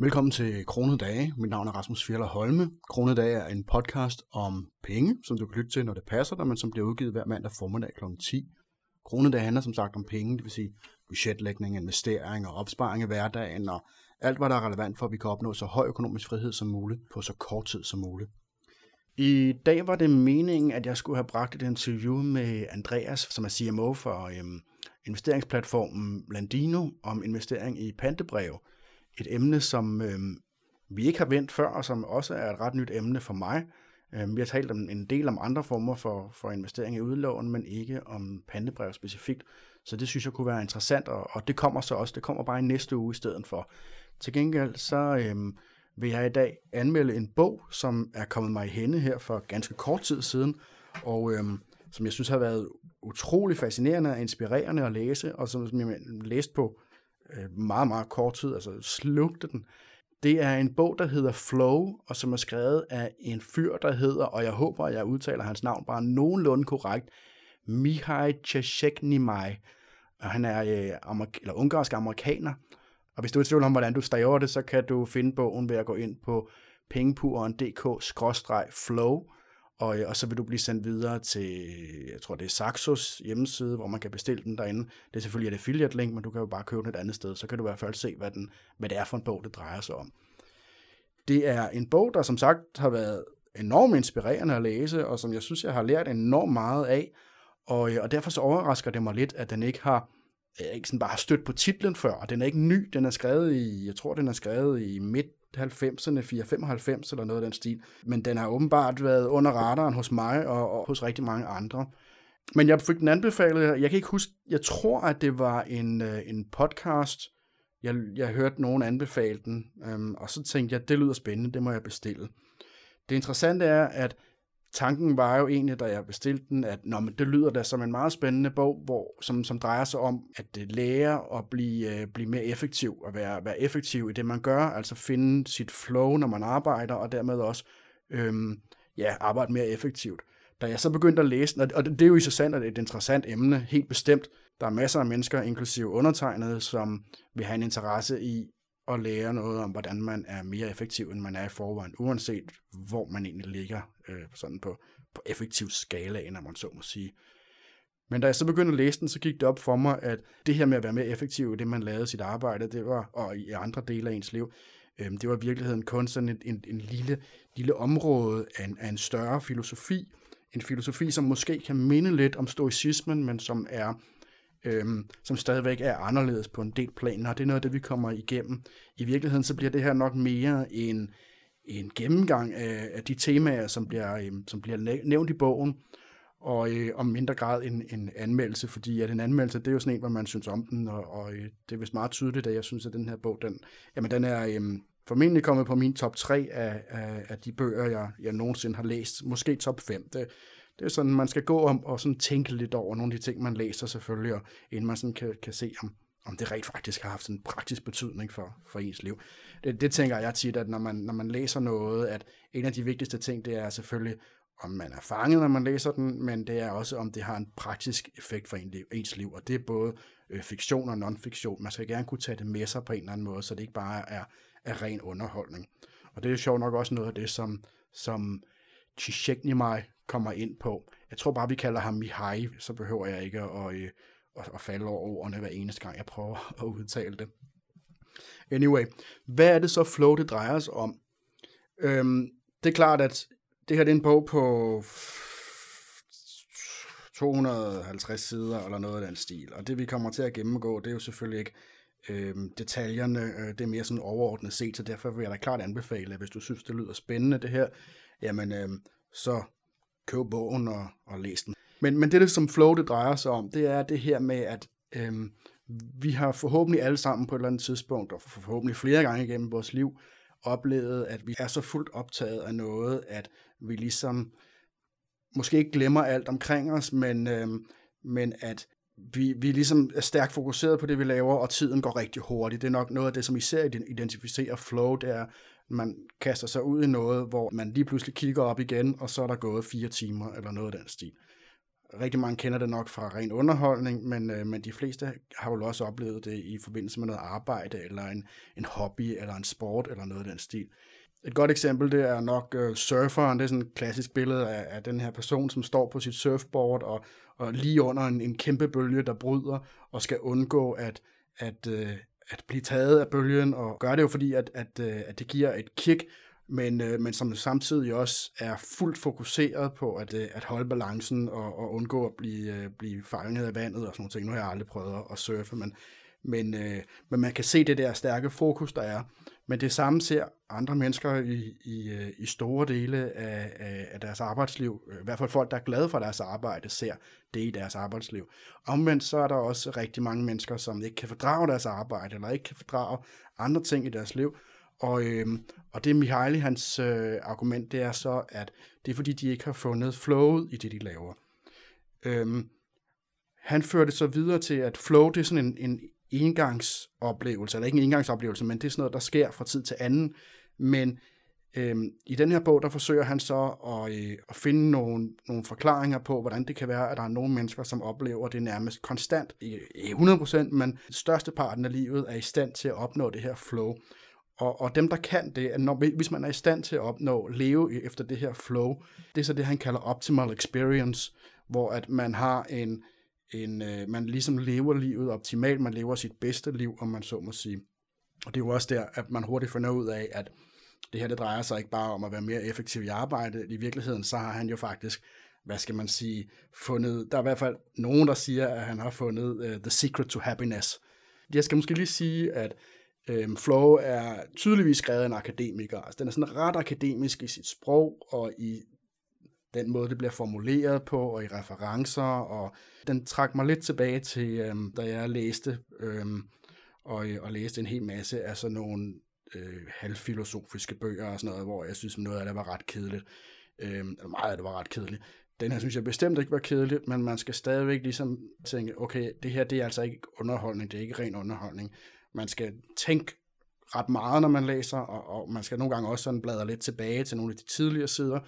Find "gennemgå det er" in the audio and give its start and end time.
250.32-250.94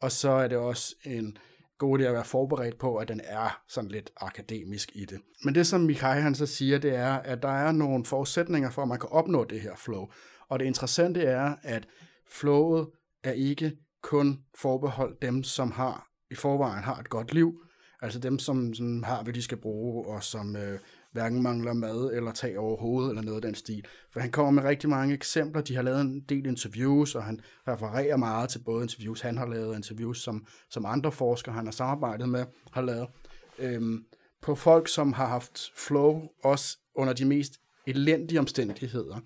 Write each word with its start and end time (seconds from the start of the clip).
og 0.00 0.12
så 0.12 0.30
er 0.30 0.48
det 0.48 0.58
også 0.58 0.94
en 1.04 1.38
god 1.78 1.98
idé 1.98 2.02
at 2.02 2.12
være 2.12 2.24
forberedt 2.24 2.78
på, 2.78 2.96
at 2.96 3.08
den 3.08 3.20
er 3.24 3.62
sådan 3.68 3.90
lidt 3.90 4.10
akademisk 4.16 4.90
i 4.94 5.04
det. 5.04 5.20
Men 5.44 5.54
det, 5.54 5.66
som 5.66 5.80
Mikai 5.80 6.20
han 6.20 6.34
så 6.34 6.46
siger, 6.46 6.78
det 6.78 6.94
er, 6.94 7.12
at 7.12 7.42
der 7.42 7.48
er 7.48 7.72
nogle 7.72 8.04
forudsætninger 8.04 8.70
for, 8.70 8.82
at 8.82 8.88
man 8.88 9.00
kan 9.00 9.08
opnå 9.12 9.44
det 9.44 9.60
her 9.60 9.76
flow. 9.76 10.08
Og 10.48 10.58
det 10.58 10.66
interessante 10.66 11.22
er, 11.22 11.54
at 11.62 11.88
flowet 12.30 12.88
er 13.24 13.32
ikke 13.32 13.76
kun 14.02 14.40
forbeholdt 14.58 15.22
dem, 15.22 15.42
som 15.42 15.70
har 15.70 16.08
i 16.30 16.34
forvejen 16.34 16.84
har 16.84 16.96
et 16.96 17.08
godt 17.08 17.34
liv, 17.34 17.62
altså 18.02 18.18
dem, 18.18 18.38
som, 18.38 18.74
som 18.74 19.02
har, 19.02 19.22
hvad 19.22 19.32
de 19.32 19.42
skal 19.42 19.58
bruge, 19.58 20.06
og 20.06 20.22
som 20.22 20.56
øh, 20.56 20.78
hverken 21.16 21.42
mangler 21.42 21.72
mad 21.72 22.10
eller 22.12 22.32
tag 22.32 22.58
over 22.58 22.76
hovedet 22.76 23.10
eller 23.10 23.22
noget 23.22 23.36
af 23.36 23.42
den 23.42 23.54
stil. 23.54 23.86
For 24.12 24.20
han 24.20 24.30
kommer 24.30 24.50
med 24.50 24.62
rigtig 24.70 24.90
mange 24.90 25.14
eksempler. 25.14 25.62
De 25.62 25.76
har 25.76 25.82
lavet 25.82 26.00
en 26.00 26.20
del 26.20 26.46
interviews, 26.46 27.14
og 27.14 27.24
han 27.24 27.40
refererer 27.68 28.16
meget 28.16 28.48
til 28.48 28.58
både 28.58 28.82
interviews, 28.82 29.20
han 29.20 29.38
har 29.38 29.46
lavet, 29.46 29.68
og 29.68 29.76
interviews, 29.76 30.22
som, 30.22 30.46
som 30.70 30.86
andre 30.86 31.12
forskere, 31.12 31.54
han 31.54 31.64
har 31.64 31.72
samarbejdet 31.72 32.28
med, 32.28 32.44
har 32.72 32.82
lavet. 32.82 33.08
Øhm, 33.58 34.04
på 34.42 34.54
folk, 34.54 34.88
som 34.88 35.12
har 35.12 35.26
haft 35.26 35.72
flow, 35.76 36.22
også 36.44 36.78
under 36.94 37.12
de 37.12 37.24
mest 37.24 37.52
elendige 37.86 38.38
omstændigheder. 38.38 39.16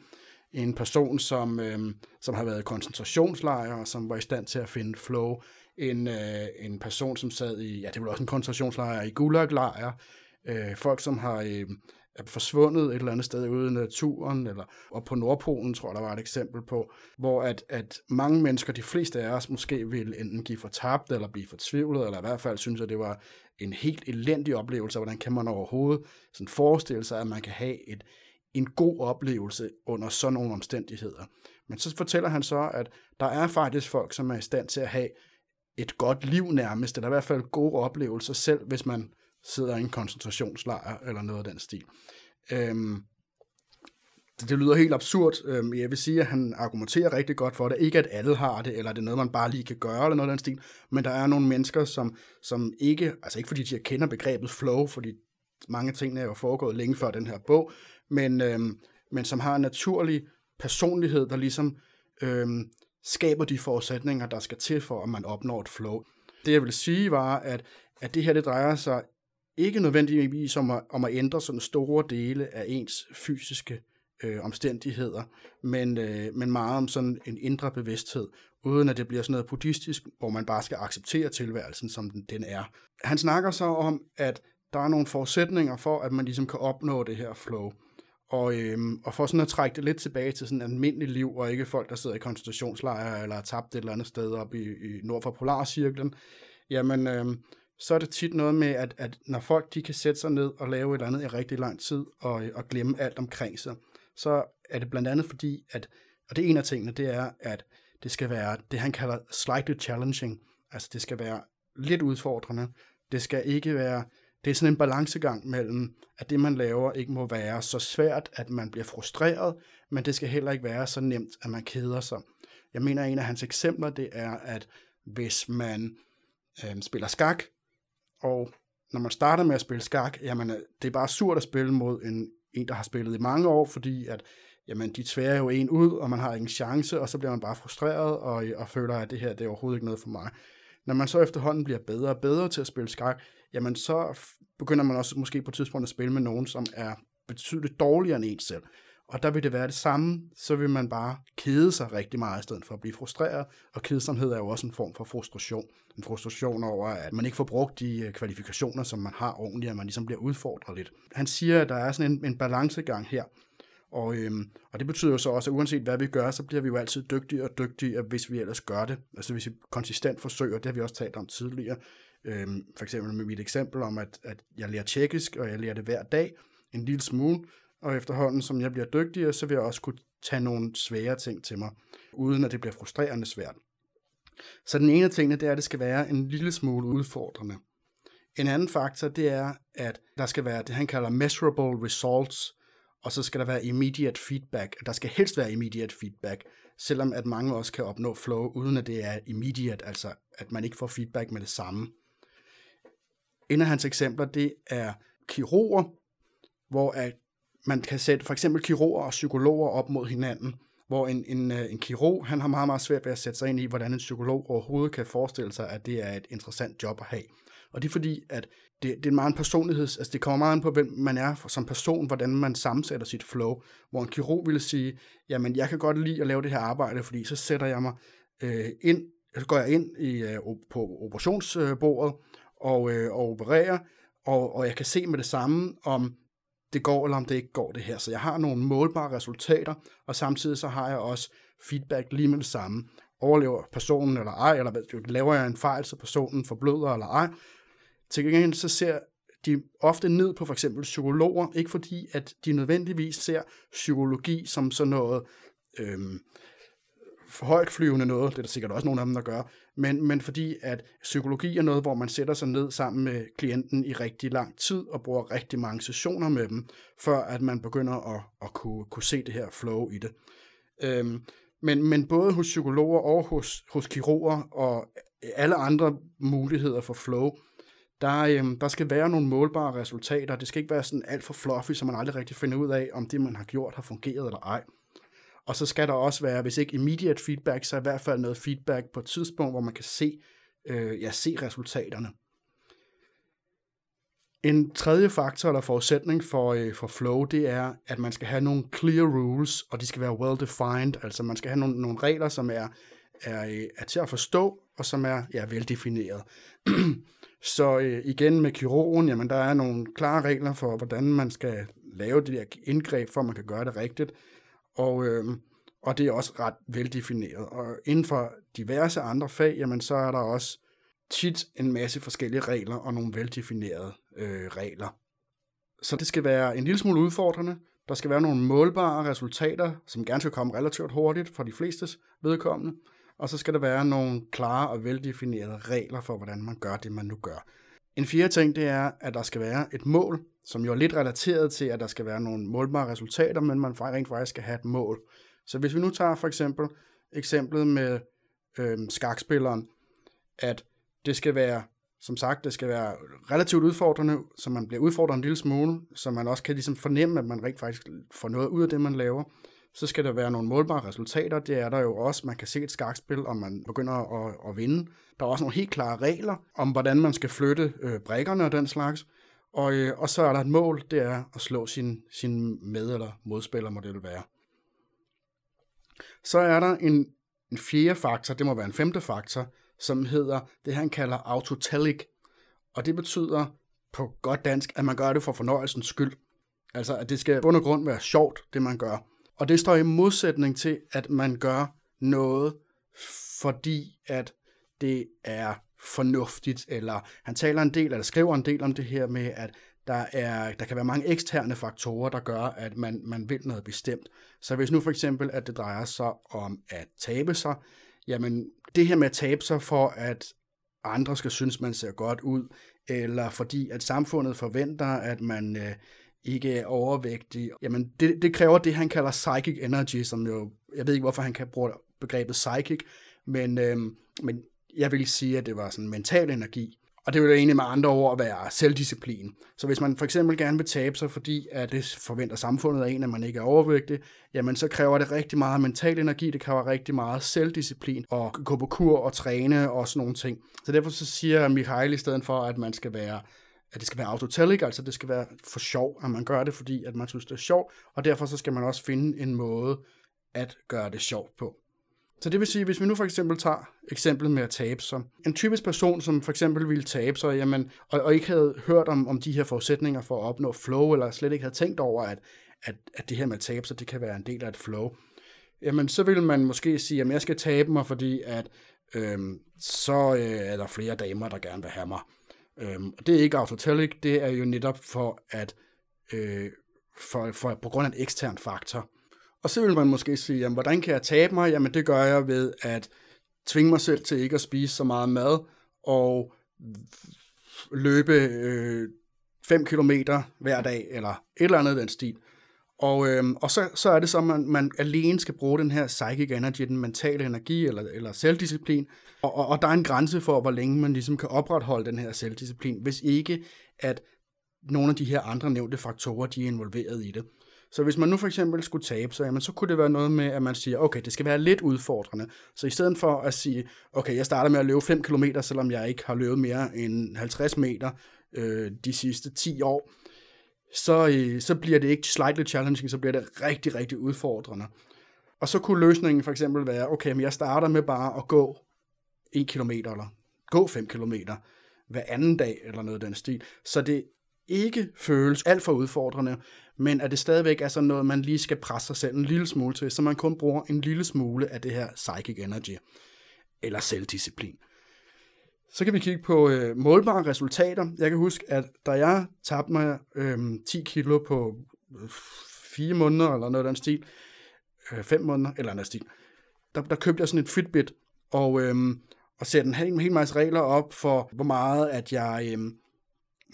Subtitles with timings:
[0.53, 4.59] En person, som, øhm, som har været i koncentrationslejre, og som var i stand til
[4.59, 5.37] at finde flow.
[5.79, 9.93] En, øh, en person, som sad i, ja, det var også en koncentrationslejr i gulaglejre
[10.49, 11.67] øh, folk, som har øh,
[12.15, 15.95] er forsvundet et eller andet sted ude i naturen, eller og på Nordpolen, tror jeg,
[15.95, 19.89] der var et eksempel på, hvor at, at mange mennesker, de fleste af os, måske
[19.89, 22.99] vil enten give for tabt, eller blive fortvivlet, eller i hvert fald synes, at det
[22.99, 23.23] var
[23.59, 27.89] en helt elendig oplevelse, hvordan kan man overhovedet sådan forestille sig, at man kan have
[27.91, 28.05] et,
[28.55, 31.25] en god oplevelse under sådan nogle omstændigheder.
[31.69, 32.91] Men så fortæller han så, at
[33.21, 35.09] der er faktisk folk, som er i stand til at have
[35.79, 39.13] et godt liv nærmest, eller i hvert fald gode oplevelser, selv hvis man
[39.45, 41.85] sidder i en koncentrationslejr eller noget af den stil.
[42.53, 43.05] Øhm,
[44.41, 45.35] det, det lyder helt absurd.
[45.45, 47.77] Øhm, jeg vil sige, at han argumenterer rigtig godt for det.
[47.81, 50.15] Ikke at alle har det, eller det er noget, man bare lige kan gøre, eller
[50.15, 50.61] noget af den stil.
[50.91, 54.87] Men der er nogle mennesker, som, som ikke, altså ikke fordi de kender begrebet flow,
[54.87, 55.15] fordi
[55.69, 57.71] mange ting er jo foregået længe før den her bog,
[58.11, 58.79] men, øhm,
[59.13, 60.23] men som har en naturlig
[60.59, 61.77] personlighed, der ligesom
[62.23, 62.71] øhm,
[63.05, 66.03] skaber de forudsætninger, der skal til for, at man opnår et flow.
[66.45, 67.65] Det jeg vil sige var, at,
[68.01, 69.03] at det her det drejer sig
[69.57, 73.81] ikke nødvendigvis om at, om at ændre sådan store dele af ens fysiske
[74.25, 75.23] øh, omstændigheder,
[75.63, 78.29] men, øh, men meget om sådan en indre bevidsthed,
[78.65, 82.25] uden at det bliver sådan noget buddhistisk, hvor man bare skal acceptere tilværelsen, som den,
[82.31, 82.65] den er.
[83.05, 84.41] Han snakker så om, at
[84.73, 87.73] der er nogle forudsætninger for, at man ligesom kan opnå det her flow.
[88.31, 91.37] Og, øhm, og for sådan at trække det lidt tilbage til sådan et almindeligt liv,
[91.37, 94.55] og ikke folk, der sidder i koncentrationslejre eller er tabt et eller andet sted op
[94.55, 96.15] i, i nord for Polarcirklen,
[96.71, 97.39] jamen, øhm,
[97.81, 100.51] så er det tit noget med, at, at når folk de kan sætte sig ned
[100.59, 103.75] og lave et eller andet i rigtig lang tid, og, og glemme alt omkring sig,
[104.17, 105.89] så er det blandt andet fordi, at,
[106.31, 107.65] og det er en af tingene, det er, at
[108.03, 110.41] det skal være det, han kalder slightly challenging,
[110.73, 111.43] altså det skal være
[111.77, 112.69] lidt udfordrende,
[113.13, 114.05] Det skal ikke være,
[114.45, 118.31] det er sådan en balancegang mellem, at det man laver ikke må være så svært,
[118.33, 119.57] at man bliver frustreret,
[119.91, 122.19] men det skal heller ikke være så nemt, at man keder sig.
[122.75, 124.69] Jeg mener, en af hans eksempler, det er, at
[125.07, 125.97] hvis man
[126.65, 127.43] øh, spiller skak,
[128.23, 128.51] og
[128.93, 131.73] når man starter med at spille skak, jamen, øh, det er bare surt at spille
[131.73, 134.23] mod en, en, der har spillet i mange år, fordi at
[134.69, 137.41] jamen, de tværer jo en ud, og man har ingen chance, og så bliver man
[137.41, 140.31] bare frustreret og, og føler, at det her det er overhovedet ikke noget for mig.
[140.87, 143.23] Når man så efterhånden bliver bedre og bedre til at spille skak,
[143.53, 144.19] jamen så
[144.59, 146.95] begynder man også måske på et tidspunkt at spille med nogen, som er
[147.29, 148.63] betydeligt dårligere end en selv.
[149.11, 152.41] Og der vil det være det samme, så vil man bare kede sig rigtig meget,
[152.41, 153.47] i stedet for at blive frustreret.
[153.75, 155.65] Og kedsomhed er jo også en form for frustration.
[155.99, 159.71] En frustration over, at man ikke får brugt de øh, kvalifikationer, som man har ordentligt,
[159.71, 160.93] at man ligesom bliver udfordret lidt.
[161.13, 163.25] Han siger, at der er sådan en, en balancegang her.
[163.93, 166.61] Og, øhm, og det betyder jo så også, at uanset hvad vi gør, så bliver
[166.61, 168.99] vi jo altid dygtigere og dygtigere, hvis vi ellers gør det.
[169.17, 171.77] Altså hvis vi konsistent forsøger, det har vi også talt om tidligere.
[172.25, 175.75] Øhm, for eksempel med mit eksempel om, at, at jeg lærer tjekkisk, og jeg lærer
[175.75, 176.33] det hver dag,
[176.73, 177.45] en lille smule,
[177.83, 181.45] og efterhånden som jeg bliver dygtigere, så vil jeg også kunne tage nogle svære ting
[181.45, 181.71] til mig,
[182.13, 183.55] uden at det bliver frustrerende svært.
[184.67, 187.57] Så den ene af tingene, det er, at det skal være en lille smule udfordrende.
[188.37, 192.55] En anden faktor, det er, at der skal være det, han kalder measurable results,
[193.05, 194.77] og så skal der være immediate feedback.
[194.87, 196.45] Der skal helst være immediate feedback,
[196.79, 200.65] selvom at mange også kan opnå flow, uden at det er immediate, altså at man
[200.65, 201.89] ikke får feedback med det samme.
[203.49, 204.93] En af hans eksempler, det er
[205.29, 205.85] kirurger,
[206.69, 207.17] hvor at
[207.67, 210.55] man kan sætte for eksempel kirurger og psykologer op mod hinanden,
[210.89, 213.49] hvor en, en, øh, en kirurg, han har meget, meget svært ved at sætte sig
[213.49, 217.01] ind i, hvordan en psykolog overhovedet kan forestille sig, at det er et interessant job
[217.01, 217.23] at have.
[217.73, 218.47] Og det er fordi, at
[218.83, 221.35] det, det er meget en personligheds, altså det kommer meget an på, hvem man er
[221.49, 223.63] som person, hvordan man sammensætter sit flow.
[223.91, 224.99] Hvor en kirurg ville sige,
[225.29, 227.93] jamen jeg kan godt lide at lave det her arbejde, fordi så sætter jeg mig
[228.43, 229.03] øh, ind,
[229.39, 230.39] så går jeg ind i, øh,
[230.71, 232.19] på operationsbordet øh,
[232.61, 233.79] og, øh, og opererer,
[234.27, 236.15] og, og jeg kan se med det samme, om
[236.73, 237.99] det går, eller om det ikke går det her.
[237.99, 239.75] Så jeg har nogle målbare resultater,
[240.07, 241.33] og samtidig så har jeg også
[241.71, 242.85] feedback lige med det samme.
[243.21, 247.29] Overlever personen eller ej, eller laver jeg en fejl, så personen forbløder eller ej.
[248.11, 248.99] Til gengæld så ser
[249.47, 254.71] de ofte ned på for eksempel psykologer, ikke fordi at de nødvendigvis ser psykologi som
[254.71, 255.23] sådan noget
[255.79, 256.21] øhm,
[257.29, 259.43] for højt flyvende noget, det er der sikkert også nogle af dem, der gør,
[259.81, 263.85] men, men fordi at psykologi er noget, hvor man sætter sig ned sammen med klienten
[263.85, 266.67] i rigtig lang tid og bruger rigtig mange sessioner med dem,
[266.99, 270.11] før at man begynder at, at kunne, kunne se det her flow i det.
[270.83, 271.23] Øhm,
[271.63, 274.89] men, men både hos psykologer og hos, hos kirurger og
[275.37, 277.31] alle andre muligheder for flow,
[278.01, 280.37] der, øhm, der skal være nogle målbare resultater.
[280.37, 282.91] Det skal ikke være sådan alt for fluffy, så man aldrig rigtig finder ud af,
[282.93, 284.63] om det, man har gjort, har fungeret eller ej.
[285.51, 288.37] Og så skal der også være, hvis ikke immediate feedback, så i hvert fald noget
[288.37, 290.21] feedback på et tidspunkt, hvor man kan se,
[290.69, 292.09] øh, ja, se resultaterne.
[294.43, 298.41] En tredje faktor eller forudsætning for, øh, for flow, det er, at man skal have
[298.41, 301.99] nogle clear rules, og de skal være well defined, altså man skal have nogle, nogle
[301.99, 302.69] regler, som er,
[303.23, 306.23] er, øh, er til at forstå, og som er ja, veldefineret.
[307.57, 311.67] Så øh, igen med kirurgen, jamen der er nogle klare regler for, hvordan man skal
[311.93, 314.13] lave det der indgreb, for at man kan gøre det rigtigt.
[314.81, 315.25] Og, øh,
[315.83, 317.47] og det er også ret veldefineret.
[317.47, 320.59] Og inden for diverse andre fag, jamen så er der også
[321.11, 324.97] tit en masse forskellige regler og nogle veldefinerede øh, regler.
[325.83, 327.57] Så det skal være en lille smule udfordrende.
[327.89, 331.99] Der skal være nogle målbare resultater, som gerne skal komme relativt hurtigt for de flestes
[332.23, 332.77] vedkommende.
[333.19, 336.93] Og så skal der være nogle klare og veldefinerede regler for, hvordan man gør det,
[336.93, 337.47] man nu gør.
[337.97, 340.95] En fjerde ting, det er, at der skal være et mål, som jo er lidt
[340.95, 344.59] relateret til, at der skal være nogle målbare resultater, men man rent faktisk skal have
[344.59, 345.01] et mål.
[345.47, 346.67] Så hvis vi nu tager for eksempel
[347.13, 348.01] eksemplet med
[348.59, 349.69] øhm, skakspilleren,
[350.39, 350.65] at
[351.07, 351.63] det skal være,
[352.01, 352.97] som sagt, det skal være
[353.31, 357.19] relativt udfordrende, så man bliver udfordret en lille smule, så man også kan ligesom fornemme,
[357.19, 359.25] at man rent faktisk får noget ud af det, man laver
[359.75, 361.39] så skal der være nogle målbare resultater.
[361.39, 362.27] Det er der jo også.
[362.27, 364.91] Man kan se et skakspil, om man begynder at, at vinde.
[365.21, 368.53] Der er også nogle helt klare regler om, hvordan man skal flytte øh, brækkerne og
[368.53, 369.07] den slags.
[369.53, 372.95] Og, øh, og så er der et mål, det er at slå sin, sin med-
[372.95, 374.23] eller modspiller, må det være.
[376.25, 377.07] Så er der en,
[377.53, 379.47] en fjerde faktor, det må være en femte faktor,
[379.79, 382.03] som hedder det, han kalder autotelic.
[382.75, 383.47] Og det betyder
[383.93, 386.13] på godt dansk, at man gør det for fornøjelsens skyld.
[386.75, 389.10] Altså, at det skal bund og grund være sjovt, det man gør.
[389.41, 391.67] Og det står i modsætning til, at man gør
[392.01, 392.55] noget,
[393.41, 394.33] fordi at
[394.81, 395.55] det er
[395.95, 399.51] fornuftigt, eller han taler en del, eller skriver en del om det her med, at
[399.87, 403.65] der, er, der kan være mange eksterne faktorer, der gør, at man, man vil noget
[403.65, 404.09] bestemt.
[404.41, 407.55] Så hvis nu for eksempel, at det drejer sig om at tabe sig,
[408.09, 410.25] jamen det her med at tabe sig for at
[410.85, 412.49] andre skal synes, man ser godt ud,
[412.89, 415.75] eller fordi at samfundet forventer, at man øh,
[416.25, 417.51] ikke er overvægtig.
[417.63, 421.23] Jamen, det, det kræver det, han kalder psychic energy, som jo, jeg ved ikke, hvorfor
[421.23, 422.81] han kan bruge begrebet psychic,
[423.27, 424.41] men, øhm, men
[424.77, 426.77] jeg vil sige, at det var sådan mental energi.
[427.07, 429.31] Og det vil jo egentlig med andre ord være selvdisciplin.
[429.59, 432.91] Så hvis man for eksempel gerne vil tabe sig, fordi at det forventer samfundet af
[432.91, 433.99] en, at man ikke er overvægtig,
[434.35, 438.57] jamen så kræver det rigtig meget mental energi, det kræver rigtig meget selvdisciplin, og gå
[438.57, 440.39] på kur og træne og sådan nogle ting.
[440.65, 443.21] Så derfor så siger Michael i stedet for, at man skal være
[443.73, 446.55] at det skal være autotelic, altså det skal være for sjov, at man gør det,
[446.55, 449.35] fordi at man synes, det er sjovt, og derfor så skal man også finde en
[449.35, 449.79] måde
[450.35, 451.57] at gøre det sjovt på.
[452.21, 455.01] Så det vil sige, hvis vi nu for eksempel tager eksemplet med at tabe sig.
[455.27, 458.89] En typisk person, som for eksempel ville tabe sig, jamen, og, og ikke havde hørt
[458.89, 462.03] om, om de her forudsætninger for at opnå flow, eller slet ikke havde tænkt over,
[462.03, 462.19] at,
[462.63, 464.57] at, at det her med at tabe sig, det kan være en del af et
[464.57, 464.91] flow,
[465.63, 468.49] jamen så vil man måske sige, at jeg skal tabe mig, fordi at
[468.95, 472.01] øhm, så øh, er der flere damer, der gerne vil have mig.
[472.61, 475.55] Øhm, det er ikke autotelic, det er jo netop for at
[476.13, 476.51] øh,
[476.99, 478.91] for, for, på grund af en ekstern faktor.
[479.43, 481.51] Og så vil man måske sige, jamen, hvordan kan jeg tabe mig?
[481.51, 482.89] Jamen det gør jeg ved at
[483.47, 485.39] tvinge mig selv til ikke at spise så meget mad,
[485.83, 486.35] og
[487.73, 488.89] løbe øh,
[489.47, 489.91] 5 km
[490.39, 492.17] hver dag, eller et eller andet den stil.
[492.83, 495.71] Og, øh, og så, så er det så, at man, man alene skal bruge den
[495.71, 498.87] her psychic energy, den mentale energi eller, eller selvdisciplin.
[499.23, 501.99] Og, og, og der er en grænse for, hvor længe man ligesom kan opretholde den
[501.99, 503.45] her selvdisciplin, hvis ikke
[503.79, 504.01] at
[504.71, 507.25] nogle af de her andre nævnte faktorer, de er involveret i det.
[507.73, 510.13] Så hvis man nu for eksempel skulle tabe sig, jamen, så kunne det være noget
[510.13, 512.27] med, at man siger, okay, det skal være lidt udfordrende.
[512.57, 515.71] Så i stedet for at sige, okay, jeg starter med at løbe 5 km, selvom
[515.71, 517.91] jeg ikke har løbet mere end 50 meter
[518.33, 519.91] øh, de sidste 10 år,
[520.75, 524.67] så, øh, så bliver det ikke slightly challenging, så bliver det rigtig, rigtig udfordrende.
[525.41, 528.59] Og så kunne løsningen for eksempel være, okay, men jeg starter med bare at gå
[529.33, 530.15] 1 km, eller
[530.47, 531.15] gå 5 km
[531.89, 533.43] hver anden dag, eller noget af den stil.
[533.65, 534.05] Så det
[534.49, 536.37] ikke føles alt for udfordrende,
[536.77, 539.47] men at det stadigvæk er sådan noget, man lige skal presse sig selv en lille
[539.47, 542.77] smule til, så man kun bruger en lille smule af det her psychic energy,
[543.63, 544.57] eller selvdisciplin.
[545.73, 547.87] Så kan vi kigge på øh, målbare resultater.
[547.99, 551.57] Jeg kan huske, at da jeg tabte mig øh, 10 kilo på
[552.03, 552.09] øh,
[552.63, 554.05] 4 måneder, eller noget af den stil,
[554.93, 556.03] øh, 5 måneder, eller andet stil,
[556.75, 557.93] der, der købte jeg sådan et Fitbit,
[558.31, 558.75] og, øh,
[559.41, 562.59] og satte en hel, hel masse regler op for, hvor meget at jeg øh,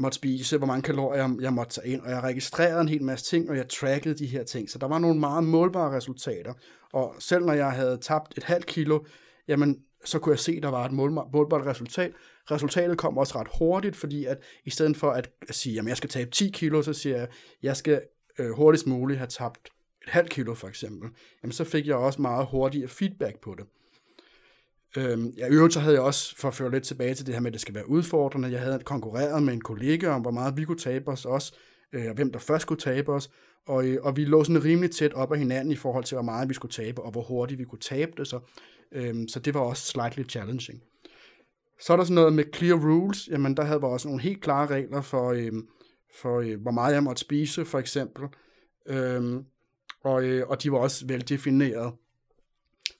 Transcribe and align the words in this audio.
måtte 0.00 0.16
spise, 0.16 0.58
hvor 0.58 0.66
mange 0.66 0.82
kalorier 0.82 1.36
jeg 1.40 1.52
måtte 1.52 1.74
tage 1.74 1.88
ind, 1.88 2.00
og 2.00 2.10
jeg 2.10 2.22
registrerede 2.22 2.80
en 2.80 2.88
hel 2.88 3.02
masse 3.02 3.26
ting, 3.26 3.50
og 3.50 3.56
jeg 3.56 3.68
trackede 3.68 4.14
de 4.14 4.26
her 4.26 4.44
ting. 4.44 4.70
Så 4.70 4.78
der 4.78 4.88
var 4.88 4.98
nogle 4.98 5.20
meget 5.20 5.44
målbare 5.44 5.96
resultater. 5.96 6.52
Og 6.92 7.14
selv 7.18 7.44
når 7.44 7.52
jeg 7.52 7.72
havde 7.72 7.98
tabt 8.00 8.38
et 8.38 8.44
halvt 8.44 8.66
kilo, 8.66 9.00
jamen, 9.48 9.78
så 10.06 10.18
kunne 10.18 10.32
jeg 10.32 10.38
se, 10.38 10.52
at 10.52 10.62
der 10.62 10.68
var 10.68 10.84
et 10.84 10.92
målbart 11.32 11.66
resultat. 11.66 12.12
Resultatet 12.50 12.98
kom 12.98 13.18
også 13.18 13.38
ret 13.38 13.48
hurtigt, 13.58 13.96
fordi 13.96 14.24
at 14.24 14.38
i 14.64 14.70
stedet 14.70 14.96
for 14.96 15.10
at 15.10 15.30
sige, 15.50 15.78
at 15.78 15.86
jeg 15.86 15.96
skal 15.96 16.10
tabe 16.10 16.30
10 16.30 16.50
kilo, 16.50 16.82
så 16.82 16.92
siger 16.92 17.16
jeg, 17.16 17.22
at 17.24 17.30
jeg 17.62 17.76
skal 17.76 18.02
øh, 18.38 18.50
hurtigst 18.50 18.86
muligt 18.86 19.18
have 19.18 19.28
tabt 19.28 19.68
et 20.06 20.12
halvt 20.12 20.30
kilo 20.30 20.54
for 20.54 20.68
eksempel. 20.68 21.10
Jamen, 21.42 21.52
så 21.52 21.64
fik 21.64 21.86
jeg 21.86 21.96
også 21.96 22.22
meget 22.22 22.46
hurtigere 22.50 22.88
feedback 22.88 23.40
på 23.40 23.54
det. 23.58 23.66
Øhm, 24.96 25.34
ja, 25.38 25.48
øvrigt 25.48 25.74
så 25.74 25.80
havde 25.80 25.94
jeg 25.94 26.02
også, 26.02 26.36
for 26.36 26.48
at 26.48 26.54
føre 26.54 26.70
lidt 26.70 26.84
tilbage 26.84 27.14
til 27.14 27.26
det 27.26 27.34
her 27.34 27.40
med, 27.40 27.50
at 27.50 27.52
det 27.52 27.60
skal 27.60 27.74
være 27.74 27.88
udfordrende, 27.88 28.50
jeg 28.50 28.60
havde 28.60 28.78
konkurreret 28.84 29.42
med 29.42 29.52
en 29.52 29.60
kollega 29.60 30.08
om, 30.08 30.20
hvor 30.20 30.30
meget 30.30 30.56
vi 30.56 30.64
kunne 30.64 30.78
tabe 30.78 31.10
os 31.10 31.24
også, 31.24 31.54
øh, 31.92 32.06
og 32.08 32.14
hvem 32.14 32.32
der 32.32 32.38
først 32.38 32.66
kunne 32.66 32.78
tabe 32.78 33.12
os, 33.12 33.30
og, 33.66 33.86
øh, 33.86 33.98
og 34.02 34.16
vi 34.16 34.24
lå 34.24 34.44
sådan 34.44 34.64
rimelig 34.64 34.90
tæt 34.90 35.12
op 35.12 35.32
af 35.32 35.38
hinanden 35.38 35.72
i 35.72 35.76
forhold 35.76 36.04
til, 36.04 36.14
hvor 36.14 36.22
meget 36.22 36.48
vi 36.48 36.54
skulle 36.54 36.72
tabe, 36.72 37.02
og 37.02 37.10
hvor 37.10 37.22
hurtigt 37.22 37.58
vi 37.58 37.64
kunne 37.64 37.78
tabe 37.78 38.12
det, 38.16 38.28
så, 38.28 38.40
øhm, 38.92 39.28
så 39.28 39.40
det 39.40 39.54
var 39.54 39.60
også 39.60 39.86
slightly 39.86 40.22
challenging. 40.28 40.82
Så 41.80 41.92
er 41.92 41.96
der 41.96 42.04
sådan 42.04 42.14
noget 42.14 42.32
med 42.32 42.44
clear 42.54 42.74
rules, 42.74 43.28
jamen 43.28 43.56
der 43.56 43.64
havde 43.64 43.80
vi 43.80 43.86
også 43.86 44.08
nogle 44.08 44.22
helt 44.22 44.42
klare 44.42 44.66
regler 44.66 45.02
for, 45.02 45.32
øhm, 45.32 45.68
for 46.20 46.40
øh, 46.40 46.60
hvor 46.60 46.70
meget 46.70 46.94
jeg 46.94 47.02
måtte 47.02 47.20
spise, 47.20 47.64
for 47.64 47.78
eksempel, 47.78 48.28
øhm, 48.86 49.44
og, 50.04 50.24
øh, 50.24 50.48
og 50.48 50.62
de 50.62 50.72
var 50.72 50.78
også 50.78 51.06
veldefineret. 51.06 51.92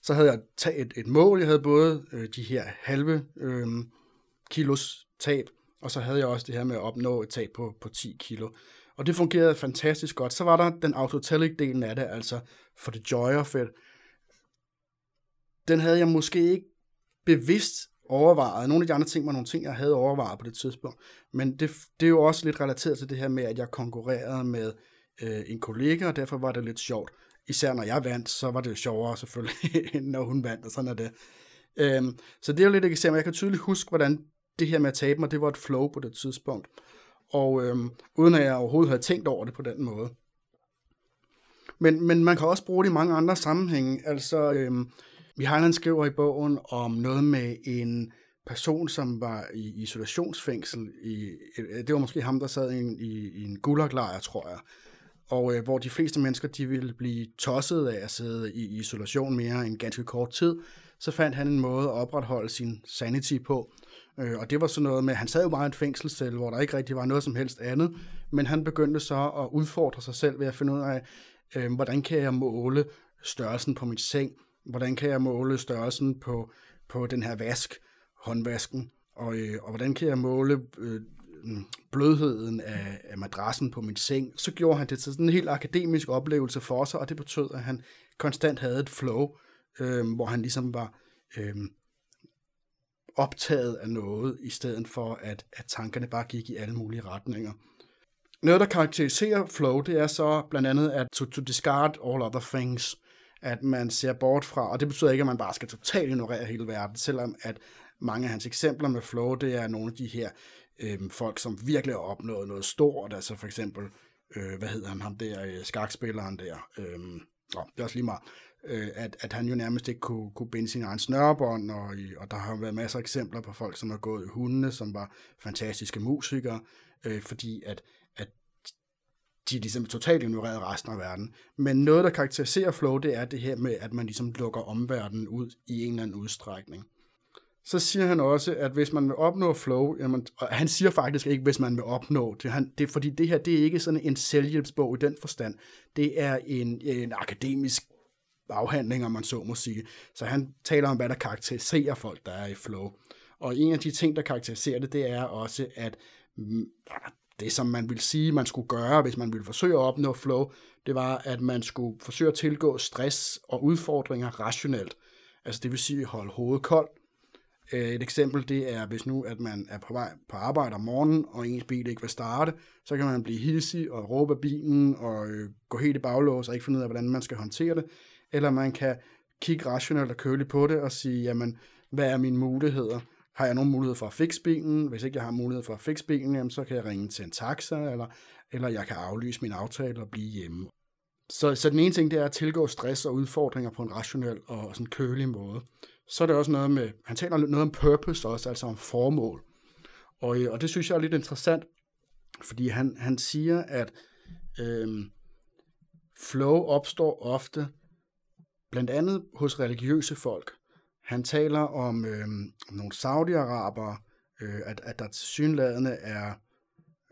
Så 0.01 0.13
havde 0.13 0.31
jeg 0.31 0.39
taget 0.57 0.81
et, 0.81 0.93
et 0.95 1.07
mål. 1.07 1.39
Jeg 1.39 1.47
havde 1.47 1.61
både 1.61 2.05
øh, 2.13 2.27
de 2.35 2.43
her 2.43 2.63
halve 2.65 3.25
øh, 3.37 3.67
kilos 4.49 5.07
tab, 5.19 5.49
og 5.81 5.91
så 5.91 5.99
havde 5.99 6.19
jeg 6.19 6.27
også 6.27 6.45
det 6.47 6.55
her 6.55 6.63
med 6.63 6.75
at 6.75 6.81
opnå 6.81 7.21
et 7.21 7.29
tab 7.29 7.49
på, 7.55 7.75
på 7.81 7.89
10 7.89 8.15
kilo. 8.19 8.49
Og 8.97 9.05
det 9.05 9.15
fungerede 9.15 9.55
fantastisk 9.55 10.15
godt. 10.15 10.33
Så 10.33 10.43
var 10.43 10.57
der 10.57 10.79
den 10.79 10.93
autotelic-delen 10.93 11.83
af 11.83 11.95
det, 11.95 12.07
altså 12.09 12.39
for 12.77 12.91
det 12.91 13.11
joy 13.11 13.33
of 13.33 13.55
it. 13.55 13.67
Den 15.67 15.79
havde 15.79 15.97
jeg 15.97 16.07
måske 16.07 16.51
ikke 16.51 16.65
bevidst 17.25 17.73
overvejet. 18.09 18.69
Nogle 18.69 18.83
af 18.83 18.87
de 18.87 18.93
andre 18.93 19.07
ting 19.07 19.25
var 19.25 19.31
nogle 19.31 19.47
ting, 19.47 19.63
jeg 19.63 19.75
havde 19.75 19.93
overvejet 19.93 20.39
på 20.39 20.45
det 20.45 20.57
tidspunkt. 20.57 20.97
Men 21.33 21.59
det, 21.59 21.71
det 21.99 22.05
er 22.05 22.09
jo 22.09 22.23
også 22.23 22.45
lidt 22.45 22.61
relateret 22.61 22.97
til 22.97 23.09
det 23.09 23.17
her 23.17 23.27
med, 23.27 23.43
at 23.43 23.57
jeg 23.57 23.71
konkurrerede 23.71 24.43
med 24.43 24.73
øh, 25.21 25.41
en 25.47 25.59
kollega, 25.59 26.07
og 26.07 26.15
derfor 26.15 26.37
var 26.37 26.51
det 26.51 26.65
lidt 26.65 26.79
sjovt 26.79 27.11
især 27.47 27.73
når 27.73 27.83
jeg 27.83 28.03
vandt, 28.03 28.29
så 28.29 28.51
var 28.51 28.61
det 28.61 28.69
jo 28.69 28.75
sjovere 28.75 29.17
selvfølgelig, 29.17 29.55
end 29.95 30.07
når 30.07 30.23
hun 30.23 30.43
vandt, 30.43 30.65
og 30.65 30.71
sådan 30.71 30.87
er 30.87 30.93
det. 30.93 31.11
Øhm, 31.77 32.19
så 32.41 32.51
det 32.51 32.59
er 32.59 32.65
jo 32.65 32.71
lidt 32.71 32.85
et 32.85 32.91
eksempel. 32.91 33.17
Jeg 33.17 33.23
kan 33.23 33.33
tydeligt 33.33 33.61
huske, 33.61 33.89
hvordan 33.89 34.19
det 34.59 34.67
her 34.67 34.79
med 34.79 34.87
at 34.89 34.93
tabe 34.93 35.19
mig, 35.19 35.31
det 35.31 35.41
var 35.41 35.49
et 35.49 35.57
flow 35.57 35.87
på 35.87 35.99
det 35.99 36.13
tidspunkt. 36.13 36.67
Og 37.29 37.63
øhm, 37.65 37.89
uden 38.15 38.35
at 38.35 38.43
jeg 38.43 38.55
overhovedet 38.55 38.89
havde 38.89 39.01
tænkt 39.01 39.27
over 39.27 39.45
det 39.45 39.53
på 39.53 39.61
den 39.61 39.83
måde. 39.83 40.09
Men, 41.79 42.07
men 42.07 42.23
man 42.23 42.37
kan 42.37 42.47
også 42.47 42.65
bruge 42.65 42.83
det 42.83 42.89
i 42.89 42.93
mange 42.93 43.13
andre 43.13 43.35
sammenhænge. 43.35 44.01
Altså, 44.05 44.51
øhm, 44.51 44.91
Mihalan 45.37 45.73
skriver 45.73 46.05
i 46.05 46.09
bogen 46.09 46.59
om 46.69 46.91
noget 46.91 47.23
med 47.23 47.55
en 47.63 48.11
person, 48.45 48.89
som 48.89 49.21
var 49.21 49.45
i 49.53 49.81
isolationsfængsel. 49.81 50.91
I, 51.03 51.29
øh, 51.57 51.77
det 51.87 51.93
var 51.93 51.99
måske 51.99 52.21
ham, 52.21 52.39
der 52.39 52.47
sad 52.47 52.71
i 52.71 52.79
en, 52.79 52.99
i, 52.99 53.29
i 53.29 53.43
en 53.43 53.59
gulaglejr, 53.59 54.19
tror 54.19 54.49
jeg 54.49 54.57
og 55.29 55.55
øh, 55.55 55.63
hvor 55.63 55.77
de 55.77 55.89
fleste 55.89 56.19
mennesker 56.19 56.47
de 56.47 56.65
ville 56.65 56.93
blive 56.93 57.25
tosset 57.37 57.87
af 57.87 58.03
at 58.03 58.11
sidde 58.11 58.53
i 58.53 58.79
isolation 58.79 59.35
mere 59.35 59.67
end 59.67 59.77
ganske 59.77 60.03
kort 60.03 60.29
tid, 60.29 60.55
så 60.99 61.11
fandt 61.11 61.35
han 61.35 61.47
en 61.47 61.59
måde 61.59 61.87
at 61.87 61.93
opretholde 61.93 62.49
sin 62.49 62.81
sanity 62.85 63.37
på. 63.45 63.71
Øh, 64.19 64.39
og 64.39 64.49
det 64.49 64.61
var 64.61 64.67
sådan 64.67 64.83
noget 64.83 65.03
med, 65.03 65.13
han 65.13 65.27
sad 65.27 65.43
jo 65.43 65.49
bare 65.49 65.65
i 65.65 65.67
et 65.67 65.75
fængselscelle, 65.75 66.37
hvor 66.37 66.49
der 66.49 66.59
ikke 66.59 66.77
rigtig 66.77 66.95
var 66.95 67.05
noget 67.05 67.23
som 67.23 67.35
helst 67.35 67.59
andet, 67.59 67.95
men 68.31 68.45
han 68.45 68.63
begyndte 68.63 68.99
så 68.99 69.29
at 69.29 69.49
udfordre 69.51 70.01
sig 70.01 70.15
selv 70.15 70.39
ved 70.39 70.47
at 70.47 70.55
finde 70.55 70.73
ud 70.73 70.79
af, 70.79 71.01
øh, 71.55 71.73
hvordan 71.75 72.01
kan 72.01 72.17
jeg 72.17 72.33
måle 72.33 72.85
størrelsen 73.23 73.75
på 73.75 73.85
mit 73.85 74.01
seng, 74.01 74.31
hvordan 74.69 74.95
kan 74.95 75.09
jeg 75.09 75.21
måle 75.21 75.57
størrelsen 75.57 76.19
på, 76.19 76.51
på 76.87 77.07
den 77.07 77.23
her 77.23 77.35
vask, 77.35 77.75
håndvasken, 78.15 78.91
og, 79.15 79.35
øh, 79.35 79.59
og 79.63 79.69
hvordan 79.69 79.93
kan 79.93 80.07
jeg 80.07 80.17
måle 80.17 80.61
øh, 80.77 81.01
mm, 81.43 81.65
blødheden 81.91 82.61
af, 82.61 83.01
af 83.03 83.17
madrassen 83.17 83.71
på 83.71 83.81
min 83.81 83.95
seng, 83.95 84.33
så 84.35 84.51
gjorde 84.51 84.77
han 84.77 84.87
det 84.87 84.99
til 84.99 85.13
sådan 85.13 85.25
en 85.25 85.33
helt 85.33 85.49
akademisk 85.49 86.09
oplevelse 86.09 86.61
for 86.61 86.85
sig, 86.85 86.99
og 86.99 87.09
det 87.09 87.17
betød, 87.17 87.49
at 87.53 87.63
han 87.63 87.81
konstant 88.17 88.59
havde 88.59 88.79
et 88.79 88.89
flow, 88.89 89.35
øh, 89.79 90.15
hvor 90.15 90.25
han 90.25 90.41
ligesom 90.41 90.73
var 90.73 90.99
øh, 91.37 91.55
optaget 93.15 93.75
af 93.75 93.89
noget, 93.89 94.37
i 94.41 94.49
stedet 94.49 94.87
for 94.87 95.19
at, 95.21 95.45
at 95.53 95.65
tankerne 95.65 96.07
bare 96.07 96.23
gik 96.23 96.49
i 96.49 96.55
alle 96.55 96.75
mulige 96.75 97.01
retninger. 97.01 97.51
Noget, 98.43 98.61
der 98.61 98.67
karakteriserer 98.67 99.45
flow, 99.45 99.81
det 99.81 99.99
er 99.99 100.07
så 100.07 100.43
blandt 100.49 100.67
andet 100.67 100.89
at 100.89 101.07
to, 101.13 101.25
to 101.25 101.41
discard 101.41 101.97
all 102.05 102.21
other 102.21 102.39
things, 102.39 102.95
at 103.41 103.63
man 103.63 103.89
ser 103.89 104.13
bort 104.13 104.45
fra, 104.45 104.71
og 104.71 104.79
det 104.79 104.87
betyder 104.87 105.11
ikke, 105.11 105.21
at 105.21 105.27
man 105.27 105.37
bare 105.37 105.53
skal 105.53 105.67
totalt 105.67 106.09
ignorere 106.09 106.45
hele 106.45 106.67
verden, 106.67 106.95
selvom 106.95 107.35
at 107.41 107.57
mange 107.99 108.25
af 108.25 108.29
hans 108.29 108.45
eksempler 108.45 108.89
med 108.89 109.01
flow, 109.01 109.35
det 109.35 109.55
er 109.55 109.67
nogle 109.67 109.91
af 109.91 109.97
de 109.97 110.07
her 110.07 110.29
øh, 110.79 111.09
folk, 111.09 111.39
som 111.39 111.59
virkelig 111.63 111.95
har 111.95 111.99
opnået 111.99 112.47
noget 112.47 112.65
stort, 112.65 113.13
altså 113.13 113.35
for 113.35 113.47
eksempel, 113.47 113.83
øh, 114.35 114.59
hvad 114.59 114.67
hedder 114.67 114.87
han, 114.87 115.01
ham 115.01 115.15
der, 115.15 115.45
øh, 115.45 115.63
skakspilleren 115.63 116.39
der, 116.39 116.69
øh, 116.77 116.99
oh, 117.55 117.65
det 117.75 117.79
er 117.79 117.83
også 117.83 117.95
lige 117.95 118.05
meget, 118.05 118.21
øh, 118.63 118.87
at, 118.95 119.17
at 119.19 119.33
han 119.33 119.47
jo 119.47 119.55
nærmest 119.55 119.87
ikke 119.87 119.99
kunne, 119.99 120.31
kunne 120.31 120.49
binde 120.49 120.69
sin 120.69 120.83
egen 120.83 120.99
snørebånd, 120.99 121.71
og, 121.71 121.95
og 122.17 122.31
der 122.31 122.37
har 122.37 122.55
været 122.55 122.75
masser 122.75 122.99
af 122.99 123.01
eksempler 123.01 123.41
på 123.41 123.53
folk, 123.53 123.77
som 123.77 123.89
har 123.89 123.97
gået 123.97 124.25
i 124.25 124.29
hundene, 124.29 124.71
som 124.71 124.93
var 124.93 125.11
fantastiske 125.39 125.99
musikere, 125.99 126.59
øh, 127.03 127.21
fordi 127.21 127.63
at, 127.65 127.71
at 127.71 127.81
de 129.49 129.59
ligesom 129.59 129.85
totalt 129.85 130.23
ignorerede 130.23 130.59
resten 130.59 130.91
af 130.91 130.97
verden. 130.97 131.33
Men 131.57 131.83
noget, 131.83 132.03
der 132.03 132.09
karakteriserer 132.09 132.71
flow, 132.71 132.97
det 132.97 133.15
er 133.15 133.25
det 133.25 133.39
her 133.39 133.55
med, 133.55 133.75
at 133.79 133.93
man 133.93 134.05
ligesom 134.05 134.31
lukker 134.31 134.61
omverdenen 134.61 135.27
ud 135.27 135.49
i 135.67 135.85
en 135.85 135.91
eller 135.91 136.03
anden 136.03 136.15
udstrækning. 136.15 136.83
Så 137.65 137.79
siger 137.79 138.05
han 138.05 138.19
også, 138.19 138.55
at 138.55 138.71
hvis 138.71 138.93
man 138.93 139.07
vil 139.07 139.15
opnå 139.15 139.53
flow, 139.53 139.97
jamen, 139.99 140.27
og 140.37 140.47
han 140.47 140.67
siger 140.67 140.91
faktisk 140.91 141.27
ikke, 141.27 141.43
hvis 141.43 141.59
man 141.59 141.75
vil 141.75 141.83
opnå 141.83 142.35
det, 142.43 142.51
han, 142.51 142.73
det 142.77 142.89
fordi 142.89 143.09
det 143.09 143.27
her, 143.27 143.37
det 143.37 143.59
er 143.59 143.63
ikke 143.63 143.79
sådan 143.79 143.99
en 143.99 144.15
selvhjælpsbog 144.15 144.97
i 144.97 144.99
den 145.01 145.17
forstand. 145.21 145.55
Det 145.95 146.21
er 146.21 146.39
en, 146.45 146.81
en 146.81 147.13
akademisk 147.13 147.83
afhandling, 148.49 149.05
om 149.05 149.11
man 149.11 149.23
så 149.23 149.43
må 149.43 149.55
sige. 149.55 149.83
Så 150.15 150.25
han 150.25 150.53
taler 150.63 150.89
om, 150.89 150.97
hvad 150.97 151.09
der 151.09 151.15
karakteriserer 151.15 151.95
folk, 151.95 152.25
der 152.25 152.31
er 152.31 152.47
i 152.47 152.55
flow. 152.55 152.91
Og 153.39 153.57
en 153.57 153.73
af 153.73 153.79
de 153.79 153.91
ting, 153.91 154.15
der 154.15 154.21
karakteriserer 154.21 154.79
det, 154.79 154.93
det 154.93 155.09
er 155.09 155.23
også, 155.23 155.67
at 155.75 155.97
mm, 156.37 156.65
det, 157.39 157.51
som 157.51 157.67
man 157.67 157.89
vil 157.89 157.99
sige, 157.99 158.31
man 158.31 158.45
skulle 158.45 158.67
gøre, 158.67 159.01
hvis 159.01 159.17
man 159.17 159.33
ville 159.33 159.45
forsøge 159.45 159.73
at 159.73 159.79
opnå 159.79 160.13
flow, 160.13 160.51
det 160.85 160.95
var, 160.95 161.21
at 161.25 161.41
man 161.41 161.61
skulle 161.61 161.99
forsøge 162.01 162.27
at 162.27 162.37
tilgå 162.37 162.77
stress 162.77 163.39
og 163.43 163.63
udfordringer 163.63 164.39
rationelt. 164.39 164.97
Altså 165.45 165.61
det 165.63 165.71
vil 165.71 165.79
sige 165.79 166.05
holde 166.05 166.31
hovedet 166.31 166.63
koldt. 166.63 166.91
Øh, 167.73 167.89
et 167.89 168.03
eksempel, 168.03 168.49
det 168.49 168.73
er, 168.73 168.87
hvis 168.87 169.05
nu, 169.05 169.21
at 169.21 169.39
man 169.39 169.67
er 169.69 169.77
på 169.77 169.93
vej 169.93 170.09
på 170.29 170.37
arbejde 170.37 170.75
om 170.75 170.81
morgenen, 170.81 171.25
og 171.29 171.47
ens 171.47 171.63
bil 171.63 171.87
ikke 171.87 172.01
vil 172.01 172.09
starte, 172.09 172.53
så 172.85 172.97
kan 172.97 173.05
man 173.05 173.23
blive 173.23 173.39
hissig 173.39 173.91
og 173.91 174.09
råbe 174.09 174.33
af 174.33 174.41
bilen 174.41 174.95
og 174.95 175.27
øh, 175.27 175.49
gå 175.69 175.77
helt 175.77 175.95
i 175.95 175.99
baglås 175.99 176.47
og 176.47 176.53
ikke 176.53 176.65
finde 176.65 176.77
ud 176.77 176.83
af, 176.83 176.89
hvordan 176.89 177.09
man 177.09 177.21
skal 177.21 177.37
håndtere 177.37 177.75
det. 177.75 177.85
Eller 178.31 178.49
man 178.49 178.71
kan 178.71 178.95
kigge 179.41 179.65
rationelt 179.65 180.11
og 180.11 180.17
køligt 180.17 180.49
på 180.49 180.67
det 180.67 180.79
og 180.79 180.91
sige, 180.91 181.23
jamen, 181.23 181.57
hvad 181.91 182.11
er 182.11 182.17
mine 182.17 182.37
muligheder? 182.37 182.99
Har 183.37 183.45
jeg 183.45 183.55
nogen 183.55 183.71
mulighed 183.71 183.95
for 183.95 184.07
at 184.07 184.13
fikse 184.13 184.41
bilen? 184.41 184.87
Hvis 184.87 185.03
ikke 185.03 185.17
jeg 185.17 185.23
har 185.23 185.31
mulighed 185.31 185.63
for 185.63 185.73
at 185.73 185.81
fikse 185.81 186.05
bilen, 186.05 186.35
jamen, 186.35 186.51
så 186.51 186.63
kan 186.63 186.77
jeg 186.77 186.85
ringe 186.85 187.07
til 187.07 187.25
en 187.25 187.31
taxa, 187.31 187.75
eller, 187.75 188.07
eller 188.51 188.67
jeg 188.67 188.87
kan 188.87 188.95
aflyse 188.95 189.41
min 189.41 189.51
aftale 189.51 190.01
og 190.01 190.09
blive 190.09 190.29
hjemme. 190.29 190.69
Så, 191.29 191.55
så 191.55 191.69
den 191.69 191.79
ene 191.79 191.93
ting, 191.93 192.11
det 192.11 192.19
er 192.19 192.25
at 192.25 192.31
tilgå 192.31 192.67
stress 192.67 193.05
og 193.05 193.13
udfordringer 193.13 193.71
på 193.71 193.83
en 193.83 193.91
rationel 193.91 194.39
og 194.47 194.75
sådan 194.75 194.85
kølig 194.85 195.29
måde. 195.29 195.61
Så 196.09 196.23
er 196.23 196.25
det 196.25 196.35
også 196.35 196.51
noget 196.51 196.71
med, 196.71 196.89
han 197.05 197.15
taler 197.15 197.37
noget 197.37 197.61
om 197.61 197.71
purpose 197.71 198.27
også, 198.27 198.49
altså 198.49 198.65
om 198.65 198.77
formål. 198.77 199.43
Og, 200.21 200.41
øh, 200.41 200.51
og 200.51 200.61
det 200.61 200.69
synes 200.69 200.89
jeg 200.89 200.95
er 200.95 201.01
lidt 201.01 201.13
interessant, 201.13 201.63
fordi 202.43 202.67
han, 202.67 202.97
han 202.99 203.17
siger, 203.17 203.63
at 203.67 203.93
øh, 204.59 204.87
flow 206.19 206.55
opstår 206.55 207.21
ofte 207.21 207.67
blandt 208.71 208.89
andet 208.89 209.25
hos 209.33 209.59
religiøse 209.59 210.15
folk. 210.15 210.56
Han 211.07 211.23
taler 211.23 211.59
om 211.59 212.05
øh, 212.05 212.27
nogle 212.71 212.91
saudiarabere, 212.91 213.97
øh, 214.41 214.61
at, 214.65 214.81
at 214.83 214.99
der 214.99 215.07
til 215.07 215.25
synlædende 215.25 215.91
er, 215.91 216.33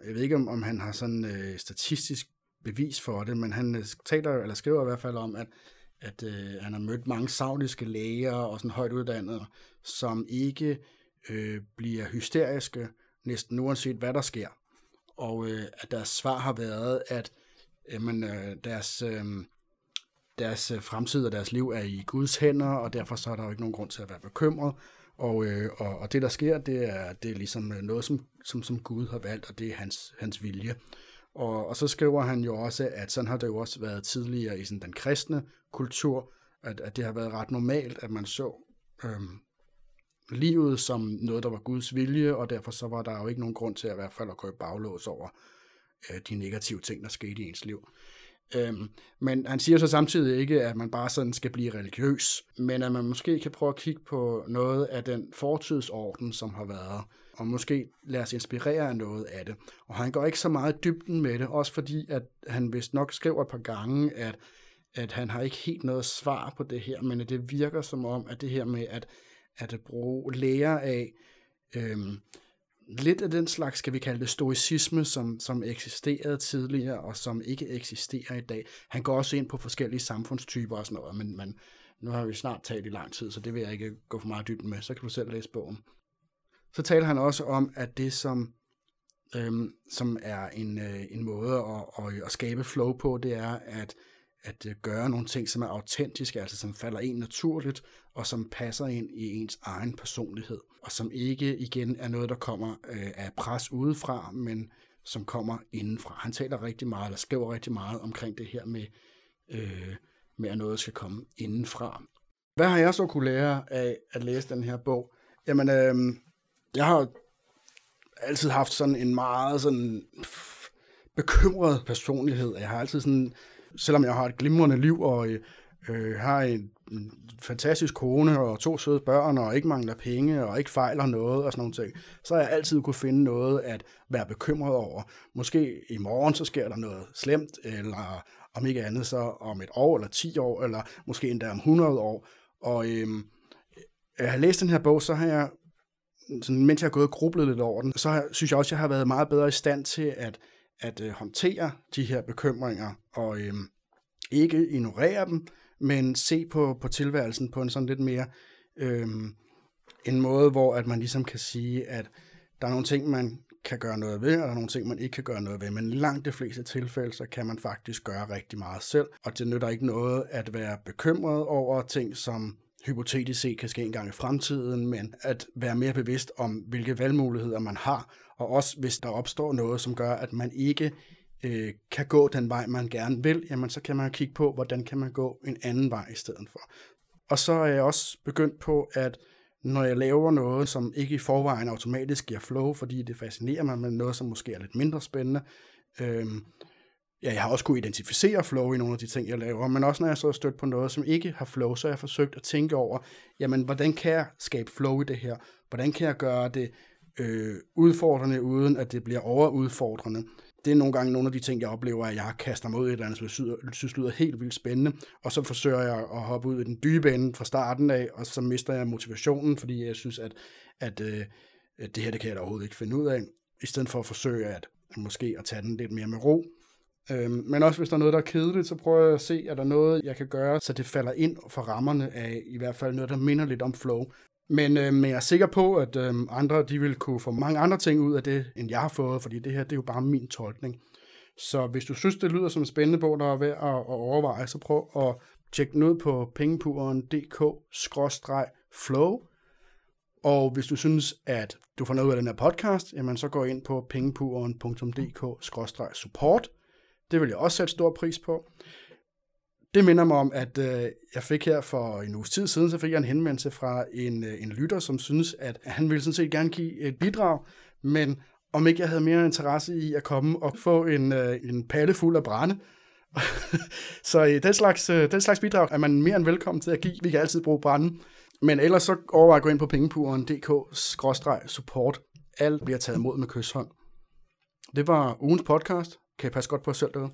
jeg 0.05 0.15
ved 0.15 0.21
ikke 0.21 0.35
om, 0.35 0.47
om 0.47 0.63
han 0.63 0.79
har 0.79 0.91
sådan 0.91 1.25
øh, 1.25 1.57
statistisk 1.57 2.27
bevis 2.63 3.01
for 3.01 3.23
det, 3.23 3.37
men 3.37 3.53
han 3.53 3.75
øh, 3.75 3.85
taler 4.05 4.31
eller 4.31 4.55
skriver 4.55 4.81
i 4.81 4.85
hvert 4.85 4.99
fald 4.99 5.15
om, 5.15 5.35
at, 5.35 5.47
at 6.01 6.23
øh, 6.23 6.61
han 6.61 6.73
har 6.73 6.79
mødt 6.79 7.07
mange 7.07 7.29
saudiske 7.29 7.85
læger 7.85 8.33
og 8.33 8.59
sådan 8.59 8.71
højt 8.71 8.91
uddannede, 8.91 9.45
som 9.83 10.25
ikke 10.29 10.79
øh, 11.29 11.61
bliver 11.77 12.05
hysteriske 12.05 12.87
næsten 13.23 13.59
uanset 13.59 13.95
hvad 13.95 14.13
der 14.13 14.21
sker. 14.21 14.49
Og 15.17 15.49
øh, 15.49 15.63
at 15.77 15.91
deres 15.91 16.09
svar 16.09 16.37
har 16.37 16.53
været, 16.53 17.03
at 17.07 17.31
øh, 17.89 18.07
øh, 18.07 18.55
deres 18.63 19.01
øh, 19.01 19.25
deres 20.39 20.71
øh, 20.71 20.81
fremtid 20.81 21.25
og 21.25 21.31
deres 21.31 21.51
liv 21.51 21.69
er 21.69 21.81
i 21.81 22.03
Guds 22.07 22.37
hænder, 22.37 22.69
og 22.69 22.93
derfor 22.93 23.15
så 23.15 23.31
er 23.31 23.35
der 23.35 23.43
jo 23.43 23.49
ikke 23.49 23.61
nogen 23.61 23.73
grund 23.73 23.89
til 23.89 24.01
at 24.01 24.09
være 24.09 24.19
bekymret. 24.19 24.75
Og, 25.17 25.45
øh, 25.45 25.69
og, 25.77 25.97
og 25.99 26.13
det, 26.13 26.21
der 26.21 26.27
sker, 26.27 26.57
det 26.57 26.89
er, 26.89 27.13
det 27.13 27.31
er 27.31 27.35
ligesom 27.35 27.71
øh, 27.71 27.81
noget, 27.81 28.05
som, 28.05 28.25
som, 28.43 28.63
som 28.63 28.79
Gud 28.79 29.07
har 29.07 29.19
valgt, 29.19 29.49
og 29.49 29.59
det 29.59 29.67
er 29.67 29.75
hans, 29.75 30.13
hans 30.19 30.43
vilje. 30.43 30.75
Og, 31.35 31.67
og 31.67 31.75
så 31.77 31.87
skriver 31.87 32.21
han 32.21 32.41
jo 32.41 32.55
også, 32.55 32.89
at 32.93 33.11
sådan 33.11 33.27
har 33.27 33.37
det 33.37 33.47
jo 33.47 33.57
også 33.57 33.79
været 33.79 34.03
tidligere 34.03 34.59
i 34.59 34.65
sådan 34.65 34.79
den 34.79 34.93
kristne 34.93 35.43
kultur, 35.73 36.33
at, 36.63 36.79
at 36.79 36.95
det 36.95 37.05
har 37.05 37.11
været 37.11 37.33
ret 37.33 37.51
normalt, 37.51 37.99
at 38.01 38.11
man 38.11 38.25
så 38.25 38.53
øhm, 39.03 39.39
livet 40.31 40.79
som 40.79 41.01
noget, 41.01 41.43
der 41.43 41.49
var 41.49 41.59
Guds 41.59 41.95
vilje, 41.95 42.35
og 42.35 42.49
derfor 42.49 42.71
så 42.71 42.87
var 42.87 43.01
der 43.01 43.21
jo 43.21 43.27
ikke 43.27 43.39
nogen 43.39 43.55
grund 43.55 43.75
til 43.75 43.87
at 43.87 43.93
i 43.93 43.95
hvert 43.95 44.13
fald 44.13 44.29
at 44.29 44.37
gå 44.37 44.49
i 44.49 44.55
baglås 44.59 45.07
over 45.07 45.29
øh, 46.09 46.21
de 46.29 46.35
negative 46.35 46.79
ting, 46.79 47.03
der 47.03 47.09
skete 47.09 47.41
i 47.41 47.47
ens 47.49 47.65
liv. 47.65 47.87
Øhm, 48.55 48.89
men 49.19 49.47
han 49.47 49.59
siger 49.59 49.77
så 49.77 49.87
samtidig 49.87 50.39
ikke, 50.39 50.63
at 50.63 50.75
man 50.75 50.91
bare 50.91 51.09
sådan 51.09 51.33
skal 51.33 51.51
blive 51.51 51.73
religiøs, 51.73 52.43
men 52.57 52.83
at 52.83 52.91
man 52.91 53.05
måske 53.05 53.39
kan 53.39 53.51
prøve 53.51 53.69
at 53.69 53.75
kigge 53.75 54.01
på 54.09 54.45
noget 54.47 54.85
af 54.85 55.03
den 55.03 55.33
fortidsorden, 55.33 56.33
som 56.33 56.53
har 56.53 56.65
været, 56.65 57.03
og 57.33 57.47
måske 57.47 57.87
lade 58.03 58.25
sig 58.25 58.37
inspirere 58.37 58.89
af 58.89 58.95
noget 58.95 59.23
af 59.23 59.45
det. 59.45 59.55
Og 59.87 59.95
han 59.95 60.11
går 60.11 60.25
ikke 60.25 60.39
så 60.39 60.49
meget 60.49 60.83
dybden 60.83 61.21
med 61.21 61.39
det, 61.39 61.47
også 61.47 61.73
fordi, 61.73 62.05
at 62.09 62.23
han 62.47 62.73
vist 62.73 62.93
nok 62.93 63.13
skriver 63.13 63.41
et 63.41 63.47
par 63.47 63.57
gange, 63.57 64.13
at, 64.13 64.35
at 64.95 65.11
han 65.11 65.29
har 65.29 65.41
ikke 65.41 65.55
helt 65.55 65.83
noget 65.83 66.05
svar 66.05 66.53
på 66.57 66.63
det 66.63 66.81
her, 66.81 67.01
men 67.01 67.21
at 67.21 67.29
det 67.29 67.51
virker 67.51 67.81
som 67.81 68.05
om, 68.05 68.27
at 68.29 68.41
det 68.41 68.49
her 68.49 68.65
med 68.65 68.85
at, 68.89 69.07
at 69.57 69.79
bruge 69.85 70.35
læger 70.35 70.77
af, 70.77 71.11
øhm, 71.75 72.19
lidt 72.87 73.21
af 73.21 73.31
den 73.31 73.47
slags, 73.47 73.79
skal 73.79 73.93
vi 73.93 73.99
kalde 73.99 74.19
det, 74.19 74.29
stoicisme, 74.29 75.05
som, 75.05 75.39
som 75.39 75.63
eksisterede 75.63 76.37
tidligere, 76.37 76.99
og 76.99 77.17
som 77.17 77.41
ikke 77.45 77.69
eksisterer 77.69 78.35
i 78.35 78.41
dag. 78.41 78.65
Han 78.89 79.03
går 79.03 79.17
også 79.17 79.37
ind 79.37 79.49
på 79.49 79.57
forskellige 79.57 79.99
samfundstyper 79.99 80.77
og 80.77 80.85
sådan 80.85 80.95
noget, 80.95 81.15
men, 81.15 81.37
men 81.37 81.59
nu 82.01 82.11
har 82.11 82.25
vi 82.25 82.33
snart 82.33 82.63
talt 82.63 82.85
i 82.85 82.89
lang 82.89 83.13
tid, 83.13 83.31
så 83.31 83.39
det 83.39 83.53
vil 83.53 83.61
jeg 83.61 83.71
ikke 83.71 83.95
gå 84.09 84.19
for 84.19 84.27
meget 84.27 84.47
dybden 84.47 84.69
med. 84.69 84.81
Så 84.81 84.93
kan 84.93 85.01
du 85.01 85.09
selv 85.09 85.31
læse 85.31 85.49
bogen. 85.53 85.77
Så 86.73 86.81
taler 86.81 87.05
han 87.05 87.17
også 87.17 87.43
om, 87.43 87.73
at 87.75 87.97
det, 87.97 88.13
som, 88.13 88.53
øhm, 89.35 89.73
som 89.91 90.17
er 90.21 90.49
en, 90.49 90.79
øh, 90.79 91.05
en 91.09 91.23
måde 91.23 91.53
at, 91.53 92.05
at, 92.05 92.23
at 92.25 92.31
skabe 92.31 92.63
flow 92.63 92.97
på, 92.97 93.19
det 93.23 93.33
er 93.33 93.59
at, 93.65 93.95
at 94.45 94.65
øh, 94.65 94.75
gøre 94.81 95.09
nogle 95.09 95.25
ting, 95.25 95.49
som 95.49 95.61
er 95.61 95.67
autentiske, 95.67 96.41
altså 96.41 96.57
som 96.57 96.73
falder 96.73 96.99
en 96.99 97.15
naturligt, 97.15 97.83
og 98.13 98.27
som 98.27 98.49
passer 98.51 98.85
ind 98.85 99.09
i 99.13 99.33
ens 99.33 99.59
egen 99.63 99.95
personlighed 99.95 100.59
og 100.85 100.91
som 100.91 101.11
ikke 101.13 101.57
igen 101.57 101.95
er 101.99 102.07
noget, 102.07 102.29
der 102.29 102.35
kommer 102.35 102.75
øh, 102.89 103.11
af 103.15 103.31
pres 103.37 103.71
udefra, 103.71 104.31
men 104.31 104.71
som 105.03 105.25
kommer 105.25 105.57
indenfra. 105.71 106.15
Han 106.17 106.31
taler 106.31 106.63
rigtig 106.63 106.87
meget, 106.87 107.05
eller 107.05 107.17
skriver 107.17 107.53
rigtig 107.53 107.73
meget 107.73 107.99
omkring 107.99 108.37
det 108.37 108.45
her 108.45 108.65
med, 108.65 108.85
øh, 109.51 109.95
med 110.37 110.49
at 110.49 110.57
noget 110.57 110.79
skal 110.79 110.93
komme 110.93 111.25
indenfra. 111.37 112.03
Hvad 112.55 112.67
har 112.67 112.77
jeg 112.77 112.93
så 112.93 113.07
kunne 113.07 113.25
lære 113.25 113.63
af 113.71 113.97
at 114.13 114.23
læse 114.23 114.49
den 114.49 114.63
her 114.63 114.77
bog? 114.77 115.13
Jamen, 115.47 115.69
øh, 115.69 115.95
jeg 116.75 116.85
har 116.85 117.07
altid 118.17 118.49
haft 118.49 118.73
sådan 118.73 118.95
en 118.95 119.15
meget 119.15 119.61
sådan 119.61 120.03
bekymret 121.15 121.83
personlighed. 121.85 122.57
Jeg 122.57 122.69
har 122.69 122.79
altid 122.79 123.01
sådan, 123.01 123.33
selvom 123.77 124.03
jeg 124.03 124.13
har 124.13 124.25
et 124.25 124.37
glimrende 124.37 124.81
liv 124.81 125.01
og 125.01 125.27
øh, 125.27 125.39
øh, 125.89 126.15
har 126.15 126.41
en 126.41 126.69
en 126.91 127.11
fantastisk 127.41 127.93
kone 127.93 128.39
og 128.39 128.59
to 128.59 128.77
søde 128.77 128.99
børn 128.99 129.37
og 129.37 129.55
ikke 129.55 129.67
mangler 129.67 129.95
penge 129.95 130.45
og 130.45 130.57
ikke 130.57 130.69
fejler 130.69 131.05
noget 131.05 131.45
og 131.45 131.51
sådan 131.51 131.61
nogle 131.61 131.73
ting, 131.73 131.91
så 132.23 132.33
har 132.33 132.41
jeg 132.41 132.51
altid 132.51 132.81
kunne 132.81 132.93
finde 132.93 133.23
noget 133.23 133.61
at 133.61 133.83
være 134.09 134.25
bekymret 134.25 134.75
over. 134.75 135.03
Måske 135.35 135.81
i 135.89 135.97
morgen 135.97 136.33
så 136.33 136.45
sker 136.45 136.69
der 136.69 136.75
noget 136.75 137.07
slemt, 137.13 137.59
eller 137.63 138.23
om 138.53 138.65
ikke 138.65 138.85
andet 138.85 139.07
så 139.07 139.17
om 139.17 139.61
et 139.61 139.69
år 139.75 139.97
eller 139.97 140.07
10 140.09 140.37
år, 140.37 140.63
eller 140.63 140.81
måske 141.07 141.29
endda 141.29 141.49
om 141.49 141.57
100 141.57 141.89
år. 141.89 142.27
Og 142.61 142.85
øh, 142.85 143.07
jeg 144.19 144.31
har 144.31 144.37
læst 144.37 144.61
den 144.61 144.69
her 144.69 144.79
bog, 144.79 145.01
så 145.01 145.13
har 145.13 145.27
jeg, 145.27 145.49
sådan, 146.41 146.65
mens 146.65 146.81
jeg 146.81 146.87
har 146.87 146.91
gået 146.91 147.07
og 147.07 147.11
grublet 147.11 147.47
lidt 147.47 147.59
over 147.59 147.81
den, 147.81 147.93
så 147.95 148.09
har, 148.09 148.25
synes 148.31 148.51
jeg 148.51 148.57
også, 148.57 148.69
at 148.69 148.71
jeg 148.71 148.79
har 148.79 148.87
været 148.87 149.07
meget 149.07 149.29
bedre 149.29 149.47
i 149.47 149.51
stand 149.51 149.85
til 149.85 150.13
at, 150.17 150.39
at 150.79 151.01
øh, 151.01 151.09
håndtere 151.09 151.71
de 151.95 152.03
her 152.03 152.21
bekymringer, 152.21 152.93
og 153.13 153.39
øh, 153.39 153.53
ikke 154.31 154.67
ignorere 154.67 155.25
dem, 155.25 155.47
men 155.79 156.15
se 156.15 156.45
på, 156.45 156.77
på 156.81 156.87
tilværelsen 156.87 157.51
på 157.51 157.61
en 157.61 157.69
sådan 157.69 157.85
lidt 157.85 157.99
mere 157.99 158.25
øh, 158.77 159.07
en 160.05 160.21
måde, 160.21 160.51
hvor 160.51 160.75
at 160.75 160.87
man 160.87 160.99
ligesom 160.99 161.25
kan 161.25 161.39
sige, 161.39 161.89
at 161.89 162.09
der 162.61 162.67
er 162.67 162.71
nogle 162.71 162.85
ting, 162.85 163.09
man 163.09 163.39
kan 163.65 163.79
gøre 163.79 163.97
noget 163.97 164.21
ved, 164.21 164.35
og 164.35 164.41
der 164.41 164.49
er 164.49 164.53
nogle 164.53 164.67
ting, 164.67 164.87
man 164.87 164.99
ikke 164.99 165.13
kan 165.13 165.23
gøre 165.23 165.41
noget 165.41 165.61
ved. 165.61 165.71
Men 165.71 165.89
langt 165.89 166.25
de 166.25 166.31
fleste 166.31 166.63
tilfælde, 166.63 167.13
så 167.13 167.25
kan 167.31 167.45
man 167.45 167.59
faktisk 167.59 168.03
gøre 168.03 168.29
rigtig 168.29 168.59
meget 168.59 168.83
selv. 168.83 169.07
Og 169.23 169.37
det 169.37 169.47
nytter 169.47 169.69
ikke 169.69 169.85
noget 169.85 170.23
at 170.29 170.53
være 170.53 170.77
bekymret 170.85 171.45
over 171.45 171.81
ting, 171.81 172.17
som 172.17 172.57
hypotetisk 172.85 173.41
set 173.41 173.57
kan 173.57 173.69
ske 173.69 173.81
en 173.81 173.91
gang 173.91 174.09
i 174.09 174.11
fremtiden, 174.11 174.87
men 174.87 175.13
at 175.21 175.47
være 175.55 175.75
mere 175.75 175.93
bevidst 175.93 176.31
om, 176.37 176.51
hvilke 176.51 176.99
valgmuligheder 176.99 177.59
man 177.59 177.77
har, 177.77 178.15
og 178.37 178.49
også 178.49 178.79
hvis 178.79 178.97
der 178.97 179.09
opstår 179.09 179.53
noget, 179.53 179.81
som 179.81 179.95
gør, 179.95 180.11
at 180.11 180.33
man 180.33 180.51
ikke 180.53 180.91
øh, 181.43 181.73
kan 181.91 182.05
gå 182.07 182.27
den 182.27 182.49
vej, 182.49 182.67
man 182.67 182.87
gerne 182.87 183.23
vil, 183.23 183.43
jamen 183.49 183.69
så 183.69 183.81
kan 183.81 183.95
man 183.95 184.11
kigge 184.11 184.33
på, 184.33 184.53
hvordan 184.53 184.83
kan 184.83 184.97
man 184.97 185.11
gå 185.11 185.39
en 185.47 185.57
anden 185.61 185.89
vej 185.91 186.07
i 186.11 186.15
stedet 186.15 186.49
for. 186.51 186.59
Og 187.29 187.39
så 187.39 187.53
er 187.53 187.65
jeg 187.65 187.81
også 187.81 188.17
begyndt 188.25 188.59
på, 188.59 188.87
at 188.93 189.17
når 189.63 189.83
jeg 189.83 189.97
laver 189.97 190.31
noget, 190.31 190.69
som 190.69 190.93
ikke 190.95 191.15
i 191.15 191.17
forvejen 191.17 191.69
automatisk 191.69 192.25
giver 192.25 192.39
flow, 192.39 192.73
fordi 192.73 193.01
det 193.01 193.17
fascinerer 193.17 193.63
mig 193.63 193.79
med 193.79 193.91
noget, 193.91 194.15
som 194.15 194.27
måske 194.27 194.53
er 194.53 194.59
lidt 194.59 194.75
mindre 194.75 195.01
spændende, 195.01 195.41
øh, 196.01 196.25
ja, 197.25 197.33
jeg 197.33 197.41
har 197.41 197.49
også 197.49 197.65
kunne 197.65 197.77
identificere 197.77 198.43
flow 198.43 198.73
i 198.73 198.77
nogle 198.77 198.93
af 198.93 198.99
de 198.99 199.07
ting, 199.07 199.27
jeg 199.27 199.39
laver, 199.39 199.67
men 199.67 199.83
også 199.83 200.03
når 200.03 200.07
jeg 200.07 200.17
så 200.17 200.27
har 200.27 200.31
stødt 200.31 200.57
på 200.57 200.65
noget, 200.65 200.91
som 200.91 201.03
ikke 201.03 201.33
har 201.37 201.45
flow, 201.45 201.75
så 201.75 201.87
har 201.87 201.91
jeg 201.91 201.99
forsøgt 201.99 202.35
at 202.35 202.43
tænke 202.43 202.75
over, 202.75 202.99
jamen, 203.39 203.61
hvordan 203.61 203.93
kan 203.93 204.11
jeg 204.11 204.25
skabe 204.39 204.71
flow 204.71 205.01
i 205.01 205.05
det 205.05 205.17
her? 205.17 205.35
Hvordan 205.69 205.91
kan 205.91 206.07
jeg 206.07 206.17
gøre 206.17 206.49
det 206.49 206.71
øh, 207.19 207.55
udfordrende, 207.75 208.41
uden 208.41 208.77
at 208.77 208.91
det 208.91 209.03
bliver 209.03 209.19
overudfordrende? 209.19 210.23
Det 210.65 210.71
er 210.71 210.75
nogle 210.75 210.93
gange 210.93 211.11
nogle 211.11 211.27
af 211.27 211.31
de 211.31 211.39
ting, 211.39 211.61
jeg 211.61 211.69
oplever, 211.69 212.05
at 212.05 212.15
jeg 212.15 212.33
kaster 212.39 212.69
mig 212.69 212.79
ud 212.79 212.85
i 212.85 212.89
et 212.89 212.93
eller 212.93 213.05
andet, 213.05 213.31
som 213.31 213.47
jeg 213.47 213.73
synes 213.73 213.97
lyder 213.97 214.09
helt 214.09 214.39
vildt 214.39 214.53
spændende, 214.53 214.91
og 215.23 215.31
så 215.31 215.43
forsøger 215.43 215.81
jeg 215.81 215.99
at 215.99 216.21
hoppe 216.21 216.47
ud 216.47 216.61
i 216.61 216.63
den 216.63 216.79
dybe 216.83 217.13
ende 217.13 217.33
fra 217.33 217.45
starten 217.45 217.89
af, 217.89 218.09
og 218.13 218.25
så 218.25 218.41
mister 218.41 218.73
jeg 218.73 218.87
motivationen, 218.87 219.57
fordi 219.57 219.85
jeg 219.85 219.95
synes, 219.95 220.19
at, 220.19 220.33
at, 220.79 221.01
øh, 221.01 221.25
at 221.79 221.95
det 221.95 222.03
her, 222.03 222.11
det 222.11 222.19
kan 222.19 222.27
jeg 222.27 222.35
da 222.35 222.39
overhovedet 222.39 222.65
ikke 222.65 222.75
finde 222.75 222.95
ud 222.95 223.07
af, 223.07 223.21
i 223.63 223.65
stedet 223.65 223.89
for 223.89 223.99
at 223.99 224.05
forsøge 224.05 224.45
at 224.45 224.67
måske 224.97 225.35
at 225.39 225.45
tage 225.45 225.61
den 225.61 225.77
lidt 225.77 225.91
mere 225.91 226.07
med 226.07 226.17
ro, 226.25 226.43
Øhm, 227.11 227.43
men 227.47 227.63
også 227.63 227.79
hvis 227.79 227.89
der 227.89 227.95
er 227.95 227.99
noget, 227.99 228.13
der 228.13 228.19
er 228.19 228.23
kedeligt, 228.23 228.67
så 228.67 228.75
prøver 228.75 229.05
jeg 229.05 229.13
at 229.13 229.21
se, 229.21 229.47
er 229.47 229.55
der 229.55 229.63
noget, 229.63 230.01
jeg 230.03 230.15
kan 230.15 230.27
gøre, 230.27 230.61
så 230.61 230.73
det 230.73 230.85
falder 230.85 231.11
ind 231.11 231.37
for 231.49 231.61
rammerne 231.61 232.15
af 232.15 232.43
i 232.45 232.57
hvert 232.57 232.75
fald 232.75 232.93
noget, 232.93 233.09
der 233.09 233.17
minder 233.17 233.45
lidt 233.45 233.61
om 233.61 233.73
flow. 233.73 234.05
Men, 234.49 234.77
øh, 234.77 234.93
men 234.93 235.09
jeg 235.09 235.15
er 235.15 235.19
sikker 235.19 235.47
på, 235.47 235.75
at 235.75 235.95
øh, 235.95 236.13
andre 236.29 236.63
de 236.63 236.79
vil 236.79 236.95
kunne 236.95 237.19
få 237.19 237.31
mange 237.31 237.59
andre 237.59 237.77
ting 237.77 238.01
ud 238.01 238.15
af 238.15 238.23
det, 238.23 238.45
end 238.55 238.69
jeg 238.69 238.81
har 238.81 238.87
fået, 238.87 239.21
fordi 239.21 239.39
det 239.39 239.51
her 239.51 239.63
det 239.63 239.71
er 239.71 239.75
jo 239.75 239.81
bare 239.81 240.01
min 240.01 240.27
tolkning. 240.27 240.75
Så 241.37 241.67
hvis 241.67 241.85
du 241.85 241.93
synes, 241.93 242.15
det 242.15 242.31
lyder 242.31 242.49
som 242.49 242.61
en 242.61 242.65
spændende 242.65 242.99
bog, 242.99 243.19
der 243.19 243.33
er 243.33 243.37
værd 243.37 243.57
at, 243.57 243.79
at 243.79 243.85
overveje, 243.87 244.47
så 244.47 244.57
prøv 244.57 244.89
at 244.95 245.15
tjekke 245.51 245.73
den 245.73 245.83
ud 245.83 245.99
på 245.99 246.31
pengepuren.dk-flow. 246.35 249.19
Og 250.23 250.51
hvis 250.53 250.67
du 250.67 250.75
synes, 250.75 251.15
at 251.25 251.57
du 251.79 251.85
får 251.85 251.93
noget 251.93 252.07
ud 252.07 252.13
af 252.13 252.17
den 252.17 252.27
her 252.27 252.35
podcast, 252.35 252.93
jamen 252.93 253.17
så 253.17 253.27
gå 253.27 253.43
ind 253.43 253.61
på 253.61 253.85
pengepuren.dk-support 253.89 256.49
det 257.11 257.21
vil 257.21 257.29
jeg 257.29 257.37
også 257.37 257.57
sætte 257.57 257.71
stor 257.71 257.95
pris 257.99 258.19
på. 258.19 258.43
Det 259.73 259.85
minder 259.85 260.03
mig 260.03 260.17
om, 260.17 260.31
at 260.33 260.57
øh, 260.57 260.89
jeg 261.15 261.23
fik 261.23 261.45
her 261.45 261.61
for 261.61 262.01
en 262.01 262.15
uges 262.15 262.29
tid 262.29 262.47
siden, 262.47 262.69
så 262.69 262.77
fik 262.77 262.91
jeg 262.91 262.97
en 262.97 263.03
henvendelse 263.03 263.51
fra 263.51 263.85
en, 263.93 264.23
øh, 264.23 264.41
en 264.41 264.49
lytter, 264.49 264.79
som 264.79 264.99
synes, 264.99 265.35
at 265.39 265.59
han 265.63 265.89
ville 265.89 266.01
sådan 266.01 266.13
set 266.13 266.31
gerne 266.31 266.49
give 266.49 266.81
et 266.81 266.95
bidrag, 266.99 267.39
men 267.83 268.21
om 268.53 268.67
ikke 268.67 268.81
jeg 268.81 268.89
havde 268.89 269.01
mere 269.01 269.25
interesse 269.25 269.75
i 269.75 269.93
at 269.93 270.03
komme 270.03 270.43
og 270.43 270.57
få 270.57 270.85
en, 270.85 271.13
øh, 271.13 271.39
en 271.43 271.67
palle 271.67 271.93
fuld 271.93 272.15
af 272.15 272.23
brænde. 272.23 272.59
så 274.11 274.25
øh, 274.25 274.43
den, 274.43 274.53
slags, 274.53 274.89
øh, 274.89 275.11
den 275.11 275.21
slags 275.21 275.39
bidrag 275.39 275.67
er 275.71 275.77
man 275.77 276.01
mere 276.01 276.15
end 276.15 276.25
velkommen 276.25 276.61
til 276.61 276.71
at 276.71 276.81
give. 276.81 276.95
Vi 277.03 277.09
kan 277.09 277.19
altid 277.19 277.43
bruge 277.43 277.61
brænde. 277.61 277.99
Men 278.41 278.59
ellers 278.59 278.83
så 278.83 278.97
overvej 279.13 279.37
at 279.37 279.43
gå 279.43 279.49
ind 279.49 279.59
på 279.59 279.67
pengepuren.dk-support. 279.67 282.01
Alt 282.39 282.65
bliver 282.65 282.77
taget 282.77 282.97
imod 282.97 283.17
med 283.17 283.27
kysshånd. 283.27 283.67
Det 284.75 284.87
var 284.87 285.23
ugens 285.23 285.43
podcast. 285.45 285.97
Kan 286.17 286.29
I 286.29 286.31
passe 286.31 286.49
godt 286.49 286.63
på 286.63 286.69
jer 286.69 286.73
selv 286.73 286.91
derude? 286.93 287.11